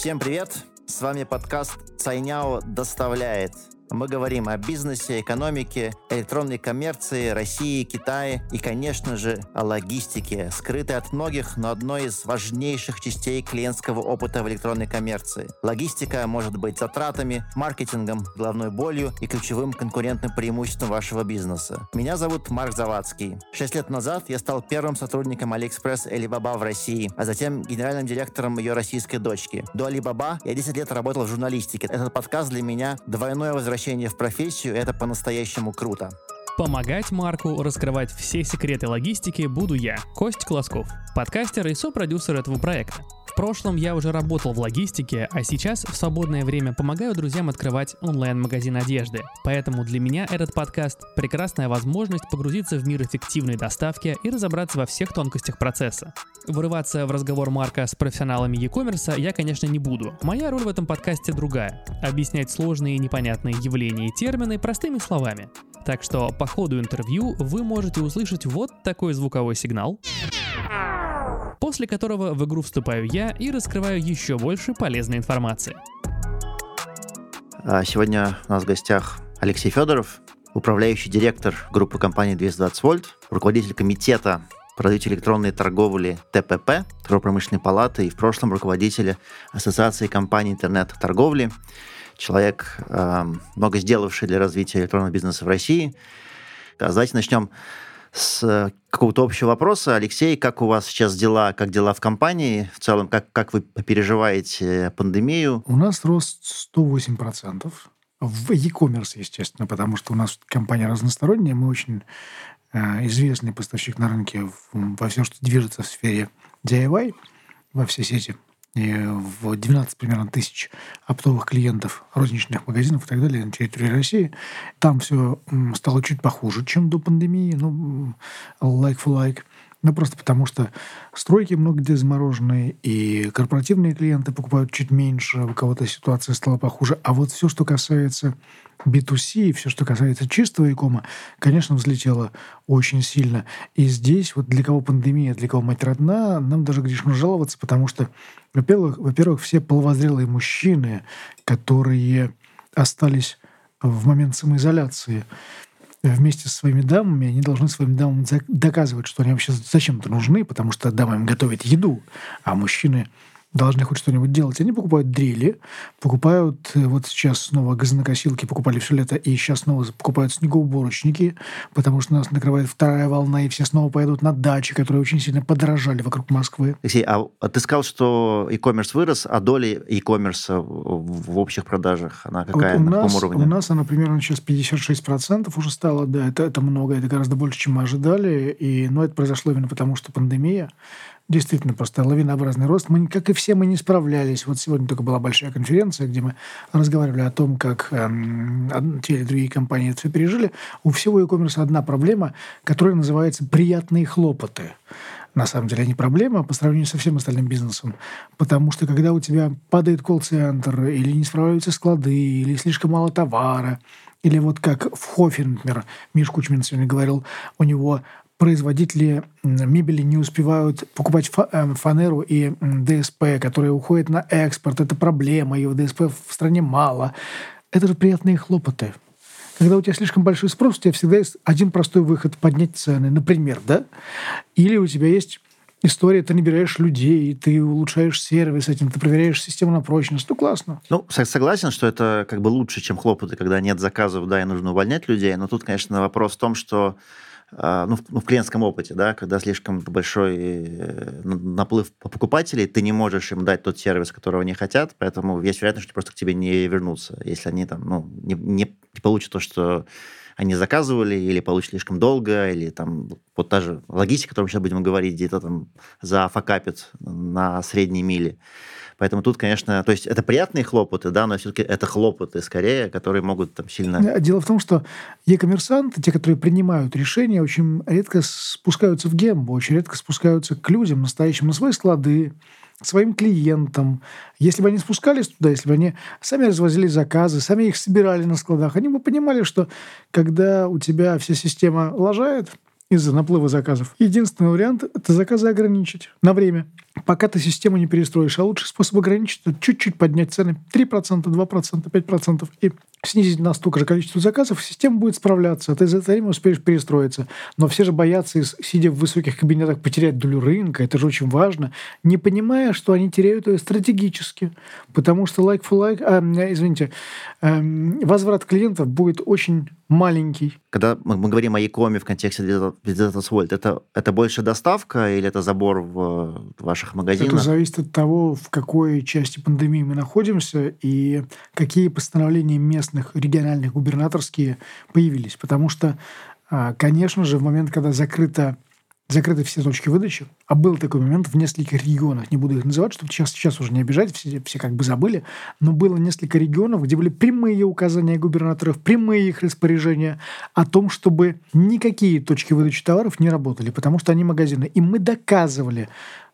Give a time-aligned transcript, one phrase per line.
[0.00, 0.64] Всем привет!
[0.86, 3.52] С вами подкаст «Цайняо доставляет».
[3.92, 10.96] Мы говорим о бизнесе, экономике, электронной коммерции, России, Китае и, конечно же, о логистике, скрытой
[10.96, 15.48] от многих, но одной из важнейших частей клиентского опыта в электронной коммерции.
[15.64, 21.88] Логистика может быть затратами, маркетингом, головной болью и ключевым конкурентным преимуществом вашего бизнеса.
[21.92, 23.38] Меня зовут Марк Завадский.
[23.52, 28.56] Шесть лет назад я стал первым сотрудником AliExpress Alibaba в России, а затем генеральным директором
[28.58, 29.64] ее российской дочки.
[29.74, 31.88] До Alibaba я 10 лет работал в журналистике.
[31.88, 36.10] Этот подкаст для меня двойное возвращение возвращение в профессию— это по-настоящему круто.
[36.58, 43.02] Помогать Марку раскрывать все секреты логистики буду я, Кость Колосков, подкастер и сопродюсер этого проекта.
[43.40, 48.76] Прошлом я уже работал в логистике, а сейчас в свободное время помогаю друзьям открывать онлайн-магазин
[48.76, 49.22] одежды.
[49.44, 54.84] Поэтому для меня этот подкаст– прекрасная возможность погрузиться в мир эффективной доставки и разобраться во
[54.84, 56.12] всех тонкостях процесса.
[56.48, 60.18] Вырываться в разговор Марка с профессионалами e-commerce я, конечно, не буду.
[60.20, 65.48] Моя роль в этом подкасте другая– объяснять сложные и непонятные явления и термины простыми словами.
[65.86, 69.98] Так что по ходу интервью вы можете услышать вот такой звуковой сигнал
[71.70, 75.76] после которого в игру вступаю я и раскрываю еще больше полезной информации.
[77.62, 80.20] А, сегодня у нас в гостях Алексей Федоров,
[80.52, 84.42] управляющий директор группы компании 220 вольт, руководитель комитета
[84.76, 89.14] по развитию электронной торговли ТПП, Торгово-промышленной палаты, и в прошлом руководитель
[89.52, 91.52] Ассоциации компаний интернет-торговли,
[92.16, 95.94] человек, э, много сделавший для развития электронного бизнеса в России.
[96.80, 97.48] Да, давайте начнем
[98.12, 99.96] с э, какого-то общего вопроса.
[99.96, 102.70] Алексей, как у вас сейчас дела, как дела в компании?
[102.74, 105.62] В целом, как, как вы переживаете пандемию?
[105.66, 107.72] У нас рост 108%.
[108.20, 112.02] В e-commerce, естественно, потому что у нас компания разносторонняя, мы очень
[112.72, 116.28] э, известный поставщик на рынке во всем, что движется в сфере
[116.66, 117.14] DIY,
[117.72, 118.36] во все сети
[118.74, 120.70] в 12 примерно тысяч
[121.06, 124.32] оптовых клиентов розничных магазинов и так далее на территории России.
[124.78, 125.40] Там все
[125.74, 128.14] стало чуть похуже, чем до пандемии, ну,
[128.60, 129.42] like for like.
[129.82, 130.70] Ну, просто потому что
[131.14, 136.98] стройки много где замороженные, и корпоративные клиенты покупают чуть меньше, у кого-то ситуация стала похуже.
[137.02, 138.34] А вот все, что касается
[138.84, 141.04] B2C, все, что касается чистого икома,
[141.38, 142.30] конечно, взлетело
[142.66, 143.46] очень сильно.
[143.74, 147.88] И здесь вот для кого пандемия, для кого мать родна, нам даже грешно жаловаться, потому
[147.88, 148.10] что,
[148.52, 151.04] во-первых, во-первых все половозрелые мужчины,
[151.44, 152.34] которые
[152.74, 153.38] остались
[153.80, 155.24] в момент самоизоляции,
[156.02, 160.72] вместе со своими дамами, они должны своим дамам доказывать, что они вообще зачем-то нужны, потому
[160.72, 161.26] что дама им
[161.64, 162.02] еду,
[162.42, 163.06] а мужчины
[163.52, 164.60] должны хоть что-нибудь делать.
[164.60, 165.58] Они покупают дрели,
[166.00, 171.34] покупают, э, вот сейчас снова газонокосилки покупали все лето, и сейчас снова покупают снегоуборочники,
[171.74, 175.42] потому что нас накрывает вторая волна, и все снова поедут на дачи, которые очень сильно
[175.42, 176.76] подорожали вокруг Москвы.
[176.82, 182.78] Алексей, а ты сказал, что e-commerce вырос, а доля e-commerce в общих продажах, она какая,
[182.78, 183.44] вот у на нас, каком уровне?
[183.44, 187.58] У нас она примерно сейчас 56% уже стала, да, это, это много, это гораздо больше,
[187.58, 190.70] чем мы ожидали, и, но это произошло именно потому, что пандемия,
[191.30, 192.88] Действительно, просто лавинообразный рост.
[192.88, 194.48] Мы, как и все, мы не справлялись.
[194.48, 196.34] Вот сегодня только была большая конференция, где мы
[196.72, 200.50] разговаривали о том, как эм, те или другие компании это все пережили.
[200.82, 204.72] У всего e-commerce одна проблема, которая называется «приятные хлопоты»
[205.36, 207.94] на самом деле не проблема по сравнению со всем остальным бизнесом.
[208.36, 213.78] Потому что когда у тебя падает колл-центр, или не справляются склады, или слишком мало товара,
[214.24, 217.24] или вот как в Хофе, например, Миш Кучмин сегодня говорил,
[217.56, 218.02] у него
[218.40, 224.80] производители мебели не успевают покупать э, фанеру и ДСП, которые уходят на экспорт.
[224.80, 227.14] Это проблема, и ДСП в стране мало.
[227.70, 228.94] Это же приятные хлопоты.
[229.58, 233.10] Когда у тебя слишком большой спрос, у тебя всегда есть один простой выход– поднять цены,
[233.10, 233.84] например, да?
[234.54, 235.38] Или у тебя есть
[235.82, 240.26] история, ты набираешь людей, ты улучшаешь сервис этим, ты проверяешь систему на прочность.
[240.30, 240.80] Ну, классно.
[240.88, 244.70] Ну, согласен, что это как бы лучше, чем хлопоты, когда нет заказов, да, и нужно
[244.70, 245.36] увольнять людей.
[245.36, 246.96] Но тут, конечно, вопрос в том, что
[247.52, 252.92] ну, в, ну, в клиентском опыте, да, когда слишком большой э, наплыв покупателей, ты не
[252.92, 256.34] можешь им дать тот сервис, которого они хотят, поэтому есть вероятность, что просто к тебе
[256.34, 259.86] не вернутся, если они там, ну, не, не получат то, что
[260.40, 264.48] они заказывали, или получат слишком долго, или там вот та же логистика, о которой мы
[264.48, 265.68] сейчас будем говорить, где-то там
[266.00, 268.38] зафакапит на средней миле.
[268.96, 273.22] Поэтому тут, конечно, то есть это приятные хлопоты, да, но все-таки это хлопоты скорее, которые
[273.22, 273.98] могут там сильно...
[273.98, 274.82] Э, дело в том, что
[275.26, 281.02] e-коммерсанты, те, которые принимают решения, очень редко спускаются в гембу, очень редко спускаются к людям
[281.02, 282.32] настоящим на свои склады,
[282.82, 284.02] своим клиентам.
[284.38, 288.36] Если бы они спускались туда, если бы они сами развозили заказы, сами их собирали на
[288.36, 289.68] складах, они бы понимали, что
[290.10, 292.48] когда у тебя вся система лажает,
[292.90, 293.94] из-за наплыва заказов.
[294.00, 296.66] Единственный вариант– это заказы ограничить на время
[297.04, 298.38] пока ты систему не перестроишь.
[298.38, 302.72] А лучший способ ограничить– это чуть-чуть поднять цены 3%, 2%, 5% и
[303.04, 305.74] снизить на столько же количество заказов, система будет справляться.
[305.74, 307.26] Ты за это время успеешь перестроиться.
[307.56, 310.84] Но все же боятся, сидя в высоких кабинетах, потерять долю рынка.
[310.84, 311.72] Это же очень важно.
[312.02, 314.52] Не понимая, что они теряют ее стратегически.
[314.92, 316.20] Потому что like for like, а,
[316.52, 316.90] извините,
[317.40, 320.56] эм, возврат клиентов будет очень маленький.
[320.70, 325.26] Когда мы, мы говорим о Якоме в контексте 20 вольт, это, это больше доставка или
[325.26, 327.34] это забор в ваших магазинах?
[327.34, 331.24] Это зависит от того, в какой части пандемии мы находимся и
[331.54, 332.58] какие постановления
[332.90, 334.58] местных, региональных, губернаторские
[334.92, 335.36] появились.
[335.36, 335.98] Потому что,
[336.50, 338.56] а, конечно же, в момент, когда закрыто
[339.08, 342.92] закрыты все точки выдачи, а был такой момент в нескольких регионах, не буду их называть,
[342.92, 345.24] чтобы сейчас, сейчас уже не обижать, все, все как бы забыли,
[345.58, 350.20] но было несколько регионов, где были прямые указания губернаторов, прямые их распоряжения
[350.54, 354.70] о том, чтобы никакие точки выдачи товаров не работали, потому что они магазины.
[354.72, 355.88] И мы доказывали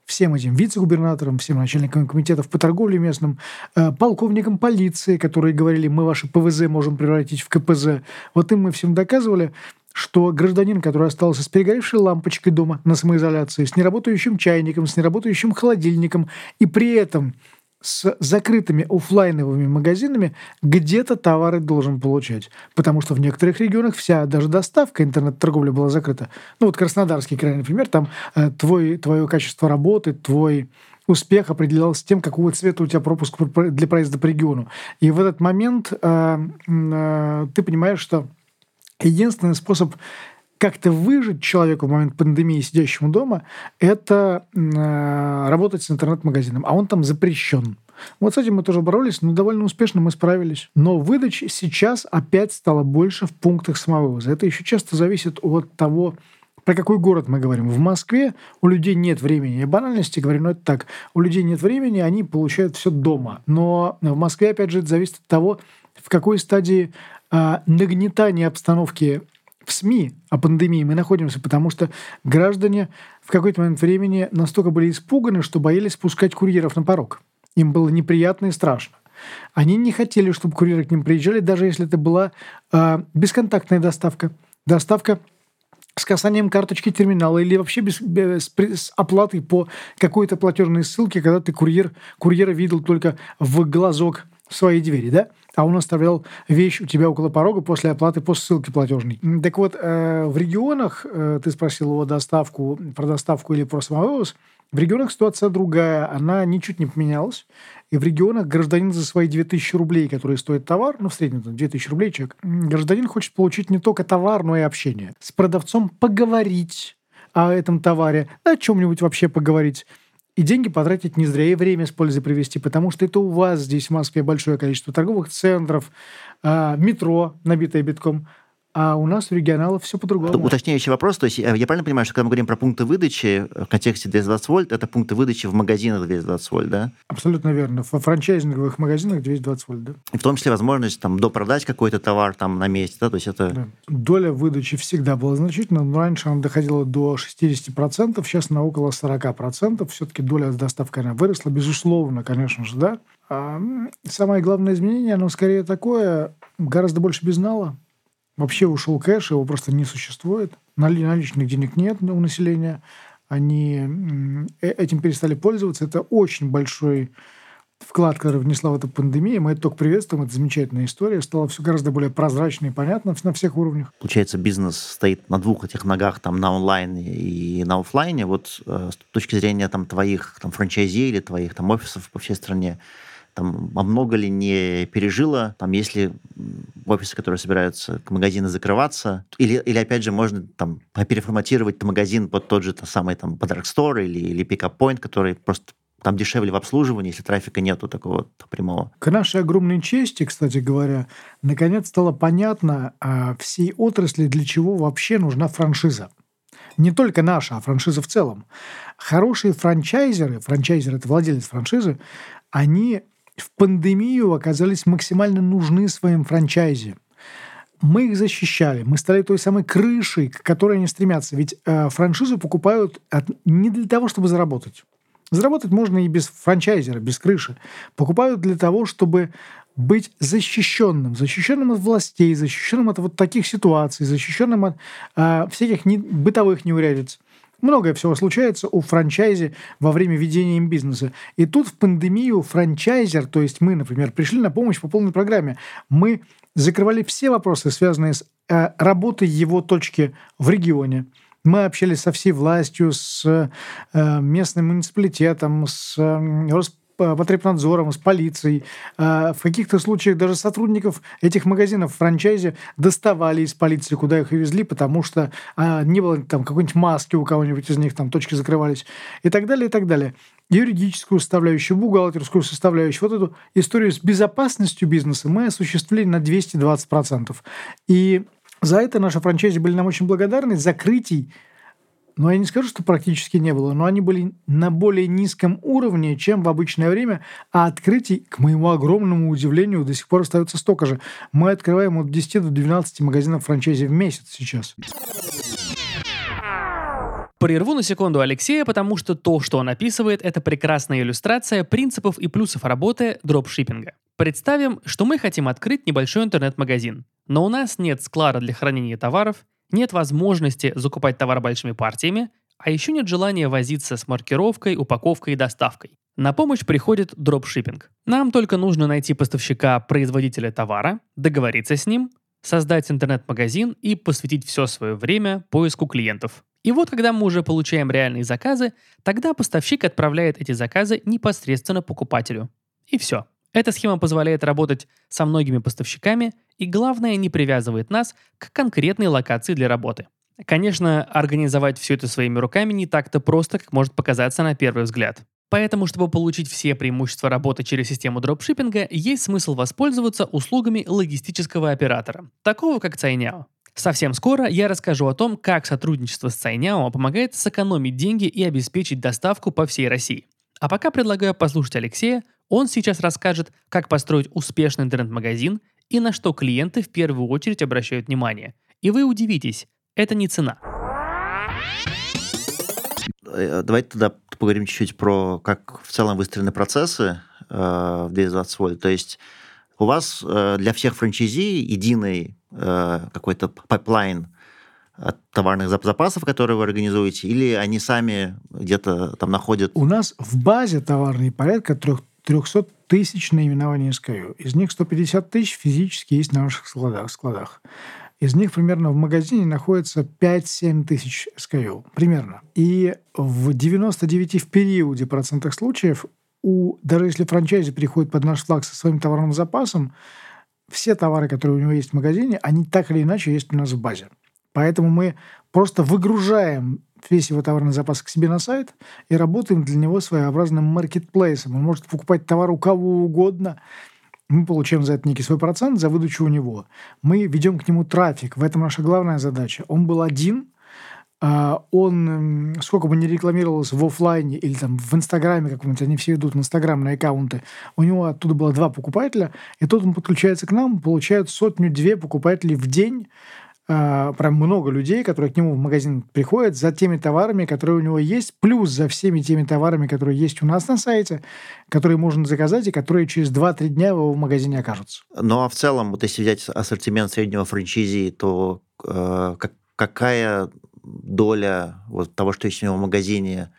[0.06, 3.38] всем этим вице-губернаторам, всем начальникам комитетов по торговле местным,
[3.74, 8.02] э, полковникам полиции, которые говорили, мы ваши ПВЗ можем превратить в КПЗ.
[8.32, 9.52] Вот им мы всем доказывали,
[9.92, 15.52] что гражданин, который остался с перегоревшей лампочкой дома на самоизоляции, с неработающим чайником, с неработающим
[15.52, 17.34] холодильником, и при этом
[17.80, 22.50] с закрытыми офлайновыми магазинами где-то товары должен получать.
[22.74, 26.28] Потому что в некоторых регионах вся даже доставка интернет-торговли была закрыта.
[26.60, 30.70] Ну вот Краснодарский край, например, там э, твой, твое качество работы, твой
[31.06, 34.68] успех определялся тем, какого цвета у тебя пропуск для проезда по региону.
[35.00, 38.26] И в этот момент э, э, ты понимаешь, что
[39.02, 39.94] Единственный способ
[40.58, 43.42] как-то выжить человеку в момент пандемии, сидящему дома,
[43.78, 46.64] это э, работать с интернет-магазином.
[46.66, 47.76] А он там запрещен.
[48.20, 50.70] Вот с этим мы тоже боролись, но довольно успешно мы справились.
[50.74, 54.32] Но выдач сейчас опять стало больше в пунктах самовывоза.
[54.32, 56.14] Это еще часто зависит от того,
[56.64, 57.68] про какой город мы говорим.
[57.68, 59.60] В Москве у людей нет времени.
[59.60, 60.86] Я банальности говорю, но это так.
[61.14, 63.42] У людей нет времени, они получают все дома.
[63.46, 65.60] Но в Москве, опять же, это зависит от того,
[65.94, 66.92] в какой стадии
[67.30, 69.22] а, нагнетания обстановки
[69.66, 71.90] в СМИ о пандемии мы находимся, потому что
[72.22, 72.88] граждане
[73.20, 77.20] в какой-то момент времени настолько были испуганы, что боялись спускать курьеров на порог.
[77.56, 78.96] Им было неприятно и страшно.
[79.54, 82.32] Они не хотели, чтобы курьеры к ним приезжали, даже если это была
[82.72, 84.30] э, бесконтактная доставка.
[84.66, 85.18] Доставка
[85.98, 89.68] с касанием карточки терминала или вообще без, без, с оплатой по
[89.98, 95.28] какой-то платежной ссылке, когда ты курьер, курьера видел только в глазок своей двери, да?
[95.56, 99.18] А он оставлял вещь у тебя около порога после оплаты по ссылке платежной.
[99.42, 104.36] Так вот, э, в регионах, э, ты спросил о доставку, про доставку или про самовывоз,
[104.72, 107.46] в регионах ситуация другая, она ничуть не поменялась.
[107.90, 111.88] И в регионах гражданин за свои 2000 рублей, которые стоит товар, ну, в среднем 2000
[111.88, 115.14] рублей человек, гражданин хочет получить не только товар, но и общение.
[115.20, 116.96] С продавцом поговорить
[117.32, 119.86] о этом товаре, о чем-нибудь вообще поговорить
[120.36, 123.60] и деньги потратить не зря, и время с пользой привести, потому что это у вас
[123.60, 125.90] здесь в Москве большое количество торговых центров,
[126.42, 128.28] а, метро, набитое битком,
[128.78, 130.44] а у нас у регионалов все по-другому.
[130.44, 131.16] Уточняющий вопрос.
[131.16, 134.48] То есть я правильно понимаю, что когда мы говорим про пункты выдачи в контексте 220
[134.50, 136.92] вольт, это пункты выдачи в магазинах 220 вольт, да?
[137.08, 137.82] Абсолютно верно.
[137.82, 139.92] В франчайзинговых магазинах 220 вольт, да.
[140.12, 143.08] И в том числе возможность там допродать какой-то товар там на месте, да?
[143.08, 143.50] То есть это...
[143.50, 143.66] Да.
[143.88, 149.88] Доля выдачи всегда была значительна, но раньше она доходила до 60%, сейчас на около 40%.
[149.88, 152.98] Все-таки доля доставки она выросла, безусловно, конечно же, да.
[153.30, 153.58] А
[154.04, 157.74] самое главное изменение, оно скорее такое, гораздо больше безнала
[158.36, 160.52] Вообще ушел кэш, его просто не существует.
[160.76, 162.82] Наличных денег нет у населения.
[163.28, 165.86] Они э, этим перестали пользоваться.
[165.86, 167.10] Это очень большой
[167.78, 169.42] вклад, который внесла в эту пандемию.
[169.42, 170.24] Мы это только приветствуем.
[170.24, 171.22] Это замечательная история.
[171.22, 173.92] Стало все гораздо более прозрачно и понятно на всех уровнях.
[173.98, 178.26] Получается, бизнес стоит на двух этих ногах, там, на онлайне и на офлайне.
[178.26, 182.34] Вот э, с точки зрения там, твоих там, франчайзи или твоих там, офисов по всей
[182.34, 182.78] стране,
[183.34, 186.12] там, а много ли не пережило, там, если
[186.86, 192.48] офисы, которые собираются к магазину закрываться, или, или опять же, можно там переформатировать магазин под
[192.48, 196.52] тот же тот самый там под Store или, или Pickup Point, который просто там дешевле
[196.52, 198.92] в обслуживании, если трафика нету такого прямого.
[198.98, 201.08] К нашей огромной чести, кстати говоря,
[201.42, 206.10] наконец стало понятно а, всей отрасли, для чего вообще нужна франшиза.
[206.76, 208.44] Не только наша, а франшиза в целом.
[208.98, 211.98] Хорошие франчайзеры, франчайзер– это владелец франшизы,
[212.50, 213.02] они
[213.36, 216.96] в пандемию оказались максимально нужны своим франчайзе.
[217.82, 221.36] Мы их защищали, мы стали той самой крышей, к которой они стремятся.
[221.36, 224.84] Ведь э, франшизу покупают от, не для того, чтобы заработать.
[225.30, 227.56] Заработать можно и без франчайзера, без крыши.
[227.94, 229.30] Покупают для того, чтобы
[229.76, 234.76] быть защищенным, защищенным от властей, защищенным от вот таких ситуаций, защищенным от
[235.16, 237.18] э, всяких не, бытовых неурядиц.
[237.66, 241.12] Многое всего случается у франчайзи во время ведения им бизнеса.
[241.36, 245.58] И тут в пандемию франчайзер, то есть мы, например, пришли на помощь по полной программе.
[245.88, 246.20] Мы
[246.54, 251.06] закрывали все вопросы, связанные с э, работой его точки в регионе.
[251.42, 256.20] Мы общались со всей властью, с э, местным муниципалитетом, с э,
[256.96, 258.64] Потребнадзором, с полицией.
[258.96, 264.32] А, в каких-то случаях даже сотрудников этих магазинов в франчайзе доставали из полиции, куда их
[264.32, 268.10] и везли, потому что а, не было там какой-нибудь маски у кого-нибудь из них, там
[268.10, 268.86] точки закрывались
[269.22, 270.14] и так далее, и так далее.
[270.48, 277.36] Юридическую составляющую, бухгалтерскую составляющую, вот эту историю с безопасностью бизнеса мы осуществили на 220%.
[277.88, 278.24] И
[278.62, 280.56] за это наши франчайзи были нам очень благодарны.
[280.56, 281.30] Закрытий
[282.16, 286.16] но я не скажу, что практически не было, но они были на более низком уровне,
[286.16, 287.20] чем в обычное время,
[287.52, 291.00] а открытий, к моему огромному удивлению, до сих пор остается столько же.
[291.32, 294.74] Мы открываем от 10 до 12 магазинов франчайзи в месяц сейчас.
[297.38, 302.28] Прерву на секунду Алексея, потому что то, что он описывает, это прекрасная иллюстрация принципов и
[302.28, 303.92] плюсов работы дропшиппинга.
[304.16, 309.44] Представим, что мы хотим открыть небольшой интернет-магазин, но у нас нет склада для хранения товаров,
[309.70, 315.36] нет возможности закупать товар большими партиями, а еще нет желания возиться с маркировкой, упаковкой и
[315.36, 315.98] доставкой.
[316.16, 317.90] На помощь приходит дропшиппинг.
[318.06, 324.94] Нам только нужно найти поставщика-производителя товара, договориться с ним, создать интернет-магазин и посвятить все свое
[324.94, 326.44] время поиску клиентов.
[326.62, 332.48] И вот когда мы уже получаем реальные заказы, тогда поставщик отправляет эти заказы непосредственно покупателю.
[332.86, 333.26] И все.
[333.56, 339.54] Эта схема позволяет работать со многими поставщиками и, главное, не привязывает нас к конкретной локации
[339.54, 340.08] для работы.
[340.44, 345.22] Конечно, организовать все это своими руками не так-то просто, как может показаться на первый взгляд.
[345.48, 352.30] Поэтому, чтобы получить все преимущества работы через систему дропшиппинга, есть смысл воспользоваться услугами логистического оператора,
[352.42, 353.46] такого как Цайняо.
[353.72, 359.00] Совсем скоро я расскажу о том, как сотрудничество с Цайняо помогает сэкономить деньги и обеспечить
[359.00, 360.26] доставку по всей России.
[360.60, 366.32] А пока предлагаю послушать Алексея, он сейчас расскажет, как построить успешный интернет-магазин и на что
[366.32, 368.54] клиенты в первую очередь обращают внимание.
[368.82, 370.58] И вы удивитесь, это не цена.
[373.26, 378.80] Э, давайте тогда поговорим чуть-чуть про как в целом выстроены процессы э, в 220 вольт.
[378.80, 379.18] То есть
[379.78, 384.28] у вас э, для всех франчайзи единый э, какой-то pipeline
[384.94, 389.72] от товарных запасов, которые вы организуете, или они сами где-то там находят?
[389.74, 394.34] У нас в базе товарный порядка трех 300 тысяч наименований SKU.
[394.36, 397.10] Из них 150 тысяч физически есть на наших складах.
[397.10, 397.62] складах.
[398.18, 401.84] Из них примерно в магазине находится 5-7 тысяч SKU.
[401.94, 402.40] Примерно.
[402.56, 406.04] И в 99 в периоде процентах случаев,
[406.42, 409.94] у, даже если франчайзи приходит под наш флаг со своим товарным запасом,
[410.68, 413.70] все товары, которые у него есть в магазине, они так или иначе есть у нас
[413.70, 414.08] в базе.
[414.52, 415.14] Поэтому мы
[415.52, 418.74] просто выгружаем весь его товарный запас к себе на сайт
[419.08, 421.56] и работаем для него своеобразным маркетплейсом.
[421.56, 423.60] Он может покупать товар у кого угодно,
[424.28, 426.66] мы получаем за это некий свой процент за выдачу у него.
[427.00, 428.36] Мы ведем к нему трафик.
[428.36, 429.64] В этом наша главная задача.
[429.68, 430.48] Он был один,
[431.20, 436.14] а, он, сколько бы ни рекламировался в офлайне или там в Инстаграме каком-нибудь, они все
[436.14, 437.42] идут в инстаграмные аккаунты,
[437.76, 442.54] у него оттуда было два покупателя, и тут он подключается к нам, получает сотню-две покупателей
[442.54, 443.08] в день,
[443.68, 447.80] э, прям много людей, которые к нему в магазин приходят за теми товарами, которые у
[447.80, 451.22] него есть, плюс за всеми теми товарами, которые есть у нас на сайте,
[451.68, 455.02] которые можно заказать и которые через 2-3 дня в его магазине окажутся.
[455.14, 460.50] Ну а в целом, вот если взять ассортимент среднего франчайзи, то э, как, какая
[460.82, 463.52] доля вот того, что есть у него в магазине,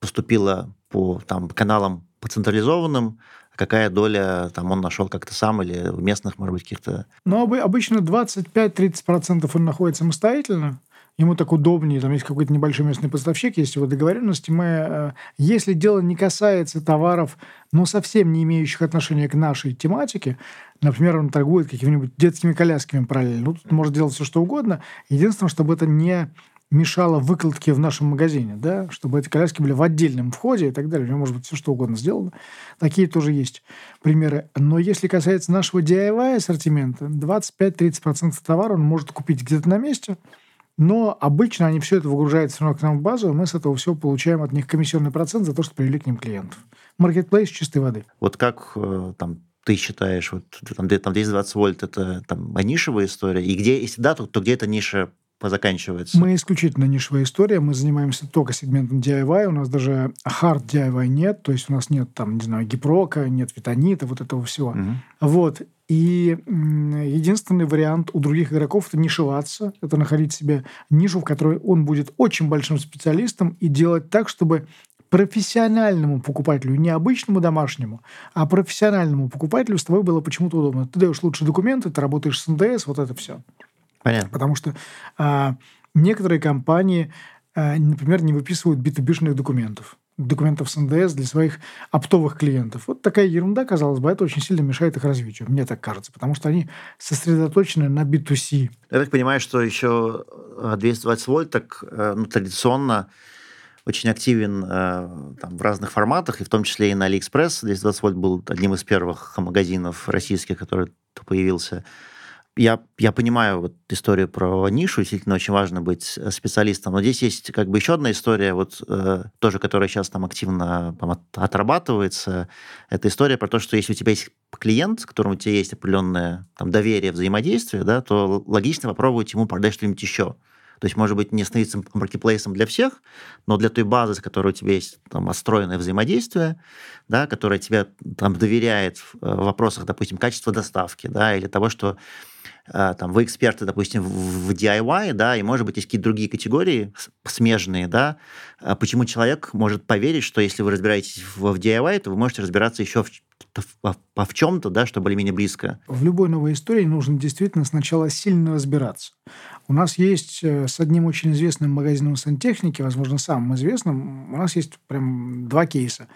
[0.00, 3.18] поступила по там, каналам по централизованным,
[3.54, 7.06] какая доля там он нашел как-то сам или в местных, может быть, каких-то...
[7.24, 10.78] Ну, обычно 25-30% он находит самостоятельно,
[11.18, 14.52] ему так удобнее, там есть какой-то небольшой местный поставщик, есть его договоренности.
[14.52, 17.36] Мы, э, если дело не касается товаров,
[17.72, 20.38] ну, совсем не имеющих отношения к нашей тематике,
[20.80, 24.80] например, он торгует какими-нибудь детскими колясками параллельно, ну, тут может делать все, что угодно.
[25.08, 26.30] Единственное, чтобы это не
[26.70, 30.88] мешало выкладке в нашем магазине, да, чтобы эти коляски были в отдельном входе и так
[30.88, 31.06] далее.
[31.06, 32.32] У него может быть все что угодно сделано.
[32.78, 33.62] Такие тоже есть
[34.02, 34.50] примеры.
[34.54, 40.18] Но если касается нашего DIY ассортимента, 25-30% товара он может купить где-то на месте,
[40.76, 43.54] но обычно они все это выгружают все равно к нам в базу, и мы с
[43.54, 46.58] этого все получаем от них комиссионный процент за то, что привели к ним клиентов.
[46.98, 48.04] Маркетплейс чистой воды.
[48.20, 50.44] Вот как э, там ты считаешь, вот
[50.76, 54.54] там, там 220 вольт это там нишевая история, и где, если да, то, то где
[54.54, 56.18] эта ниша заканчивается?
[56.18, 57.60] Мы исключительно нишевая история.
[57.60, 59.46] Мы занимаемся только сегментом DIY.
[59.46, 61.42] У нас даже hard DIY нет.
[61.42, 64.70] То есть у нас нет там, не знаю, гипрока, нет витанита, вот этого всего.
[64.70, 64.90] Угу.
[65.20, 65.62] Вот.
[65.88, 71.86] И единственный вариант у других игроков– это нишеваться, это находить себе нишу, в которой он
[71.86, 74.66] будет очень большим специалистом и делать так, чтобы
[75.08, 78.02] профессиональному покупателю, не обычному домашнему,
[78.34, 80.86] а профессиональному покупателю с тобой было почему-то удобно.
[80.86, 83.40] Ты даешь лучшие документы, ты работаешь с НДС, вот это все.
[84.02, 84.30] Понятно.
[84.30, 84.74] Потому что
[85.16, 85.56] а,
[85.94, 87.12] некоторые компании,
[87.54, 91.60] а, например, не выписывают B2B документов документов с НДС для своих
[91.92, 92.88] оптовых клиентов.
[92.88, 96.34] Вот такая ерунда, казалось бы, это очень сильно мешает их развитию, мне так кажется, потому
[96.34, 98.68] что они сосредоточены на B2C.
[98.90, 100.24] Я так понимаю, что еще
[100.76, 103.10] 220 вольт так э, ну, традиционно
[103.86, 104.62] очень активен
[105.40, 107.60] там, в разных форматах, и в том числе и на AliExpress.
[107.62, 110.92] 220 вольт был одним из первых магазинов российских, который
[111.24, 111.84] появился
[112.58, 117.22] я, я понимаю вот историю про нишу, действительно очень важно быть э, специалистом, но здесь
[117.22, 121.20] есть как бы еще одна история, вот э, тоже, которая сейчас там активно там, от,
[121.36, 122.48] отрабатывается.
[122.90, 125.72] Это история про то, что если у тебя есть клиент, с которым у тебя есть
[125.72, 130.34] определенное там, доверие, взаимодействие, да, то логично попробовать ему продать что-нибудь еще.
[130.80, 133.02] То есть, может быть, не становиться маркетплейсом для всех,
[133.46, 136.60] но для той базы, с которой у тебя есть там отстроенное взаимодействие,
[137.08, 137.86] да, которая тебе
[138.16, 141.96] там доверяет в э, вопросах, допустим, качества доставки, да, или того, что
[142.72, 146.92] там, вы эксперты, допустим, в DIY, да, и, может быть, есть какие-то другие категории
[147.24, 148.16] смежные, да,
[148.60, 152.82] а почему человек может поверить, что если вы разбираетесь в, DIY, то вы можете разбираться
[152.82, 153.10] еще в,
[153.54, 155.80] в, в, в чем-то, да, что более-менее близко.
[155.86, 159.12] В любой новой истории нужно действительно сначала сильно разбираться.
[159.68, 164.56] У нас есть э, с одним очень известным магазином сантехники, возможно, самым известным, у нас
[164.56, 166.08] есть прям два кейса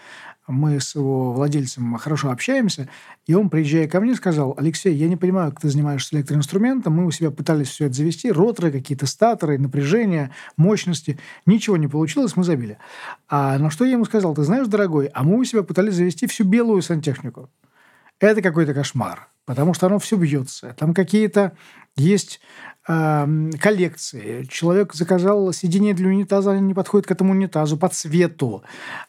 [0.49, 2.89] мы с его владельцем хорошо общаемся,
[3.27, 7.07] и он, приезжая ко мне, сказал, Алексей, я не понимаю, как ты занимаешься электроинструментом, мы
[7.07, 12.45] у себя пытались все это завести, роторы, какие-то статоры, напряжения, мощности, ничего не получилось, мы
[12.45, 12.79] забили.
[13.29, 16.27] А на что я ему сказал, ты знаешь, дорогой, а мы у себя пытались завести
[16.27, 17.49] всю белую сантехнику.
[18.19, 20.75] Это какой-то кошмар, потому что оно все бьется.
[20.79, 21.57] Там какие-то
[21.97, 22.41] есть
[22.85, 24.45] коллекции.
[24.51, 28.65] Человек заказал сиденье для унитаза, оно не подходит к этому унитазу по цвету.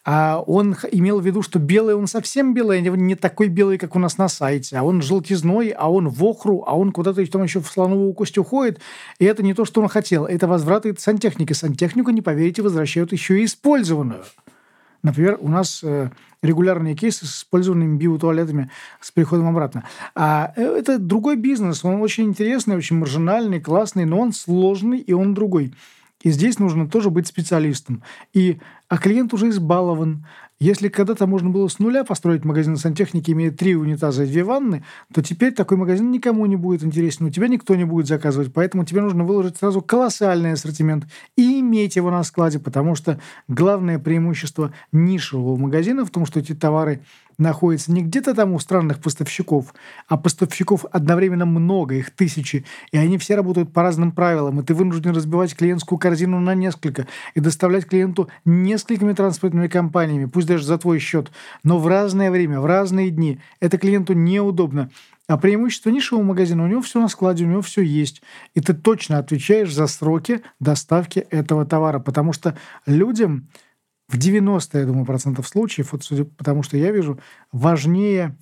[0.06, 3.96] А он имел в виду, что белый, он совсем белый, а не такой белый, как
[3.96, 4.78] у нас на сайте.
[4.78, 8.38] А он желтизной, а он в охру, а он куда-то там еще в слоновую кость
[8.38, 8.80] уходит.
[9.18, 10.26] И это не то, что он хотел.
[10.26, 11.54] Это возврат сантехники.
[11.54, 14.24] Сантехнику, не поверите, возвращают еще и использованную.
[15.04, 16.10] Например, у нас э,
[16.42, 19.84] регулярные кейсы с использованными биотуалетами с переходом обратно.
[20.16, 25.12] А э, это другой бизнес, он очень интересный, очень маржинальный, классный, но он сложный и
[25.12, 25.74] он другой.
[26.24, 28.02] И здесь нужно тоже быть специалистом.
[28.34, 30.26] И, а клиент уже избалован.
[30.58, 34.86] Если когда-то можно было с нуля построить магазин сантехники, имея три унитаза и две ванны,
[35.14, 38.86] то теперь такой магазин никому не будет интересен, у тебя никто не будет заказывать, поэтому
[38.86, 41.06] тебе нужно выложить сразу колоссальный ассортимент
[41.36, 46.56] и иметь его на складе, потому что главное преимущество нишевого магазина в том, что эти
[46.56, 47.02] товары
[47.38, 49.74] находится не где-то там у странных поставщиков,
[50.08, 54.74] а поставщиков одновременно много, их тысячи, и они все работают по разным правилам, и ты
[54.74, 60.78] вынужден разбивать клиентскую корзину на несколько и доставлять клиенту несколькими транспортными компаниями, пусть даже за
[60.78, 61.32] твой счет,
[61.64, 63.40] но в разное время, в разные дни.
[63.60, 64.90] Это клиенту неудобно.
[65.28, 68.22] А преимущество нишевого магазина, у него все на складе, у него все есть.
[68.56, 73.48] И ты точно отвечаешь за сроки доставки этого товара, потому что людям
[74.14, 77.20] в 90, я думаю, процентов случаев, вот судя потому что я вижу,
[77.52, 78.38] важнее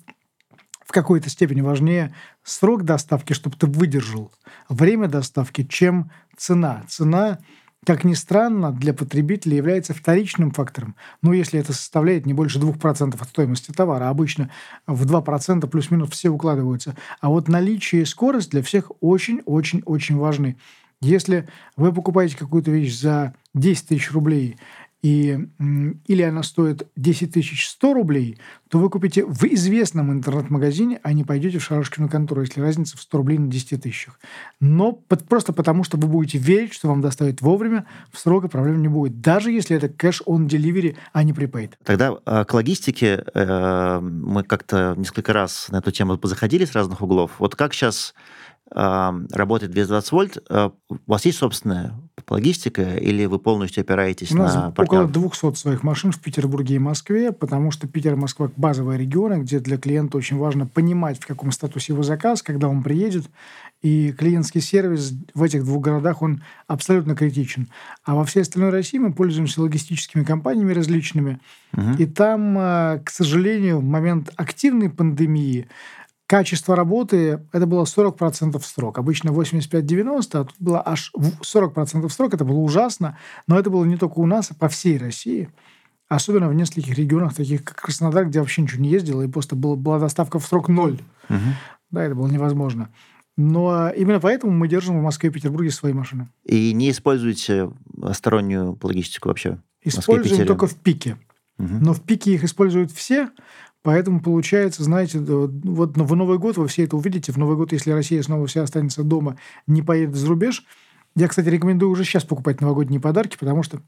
[0.84, 4.30] в какой-то степени важнее срок доставки, чтобы ты выдержал
[4.68, 6.82] время доставки, чем цена.
[6.88, 7.38] Цена,
[7.86, 10.94] как ни странно, для потребителя является вторичным фактором.
[11.22, 14.10] Ну, если это составляет не больше 2% от стоимости товара.
[14.10, 14.50] Обычно
[14.86, 16.94] в 2% плюс-минус все укладываются.
[17.22, 20.58] А вот наличие и скорость для всех очень-очень-очень важны.
[21.00, 24.56] Если вы покупаете какую-то вещь за 10 тысяч рублей
[25.02, 25.36] и,
[26.06, 28.38] или она стоит 10 100 рублей,
[28.68, 33.02] то вы купите в известном интернет-магазине, а не пойдете в Шарашкину контору, если разница в
[33.02, 34.20] 100 рублей на 10 тысячах.
[34.60, 38.48] Но под, просто потому, что вы будете верить, что вам доставят вовремя, в срок и
[38.48, 39.20] проблем не будет.
[39.20, 41.76] Даже если это кэш-он-деливери, а не припейд.
[41.84, 47.02] Тогда э, к логистике э, мы как-то несколько раз на эту тему заходили с разных
[47.02, 47.32] углов.
[47.40, 48.14] Вот как сейчас
[48.70, 51.94] работает без 20 вольт, э, у вас есть собственная
[52.28, 55.10] логистика или вы полностью опираетесь у нас на партнеров?
[55.10, 59.42] около 200 своих машин в Петербурге и Москве, потому что Питер и Москва– базовые регионы,
[59.42, 63.26] где для клиента очень важно понимать, в каком статусе его заказ, когда он приедет,
[63.82, 67.68] и клиентский сервис в этих двух городах, он абсолютно критичен.
[68.04, 71.40] А во всей остальной России мы пользуемся логистическими компаниями различными.
[71.76, 71.96] Угу.
[71.98, 75.66] И там, э, к сожалению, в момент активной пандемии
[76.32, 78.96] качество работы это было 40% срок.
[78.96, 82.32] Обычно 85-90, а тут было аж 40% срок.
[82.32, 85.50] Это было ужасно, но это было не только у нас, а по всей России.
[86.08, 89.76] Особенно в нескольких регионах, таких как Краснодар, где вообще ничего не ездило, и просто была,
[89.76, 91.00] была доставка в срок ноль.
[91.28, 91.38] Угу.
[91.90, 92.88] Да, это было невозможно.
[93.36, 96.30] Но именно поэтому мы держим в Москве и Петербурге свои машины.
[96.46, 97.70] И не используете
[98.12, 99.58] стороннюю логистику вообще?
[99.82, 101.18] Используем только в пике.
[101.58, 101.74] Угу.
[101.80, 103.30] Но в пике их используют все,
[103.82, 107.32] Поэтому получается, знаете, вот в Новый год вы все это увидите.
[107.32, 110.64] В Новый год, если Россия снова вся останется дома, не поедет за рубеж.
[111.16, 113.82] Я, кстати, рекомендую уже сейчас покупать новогодние подарки, потому что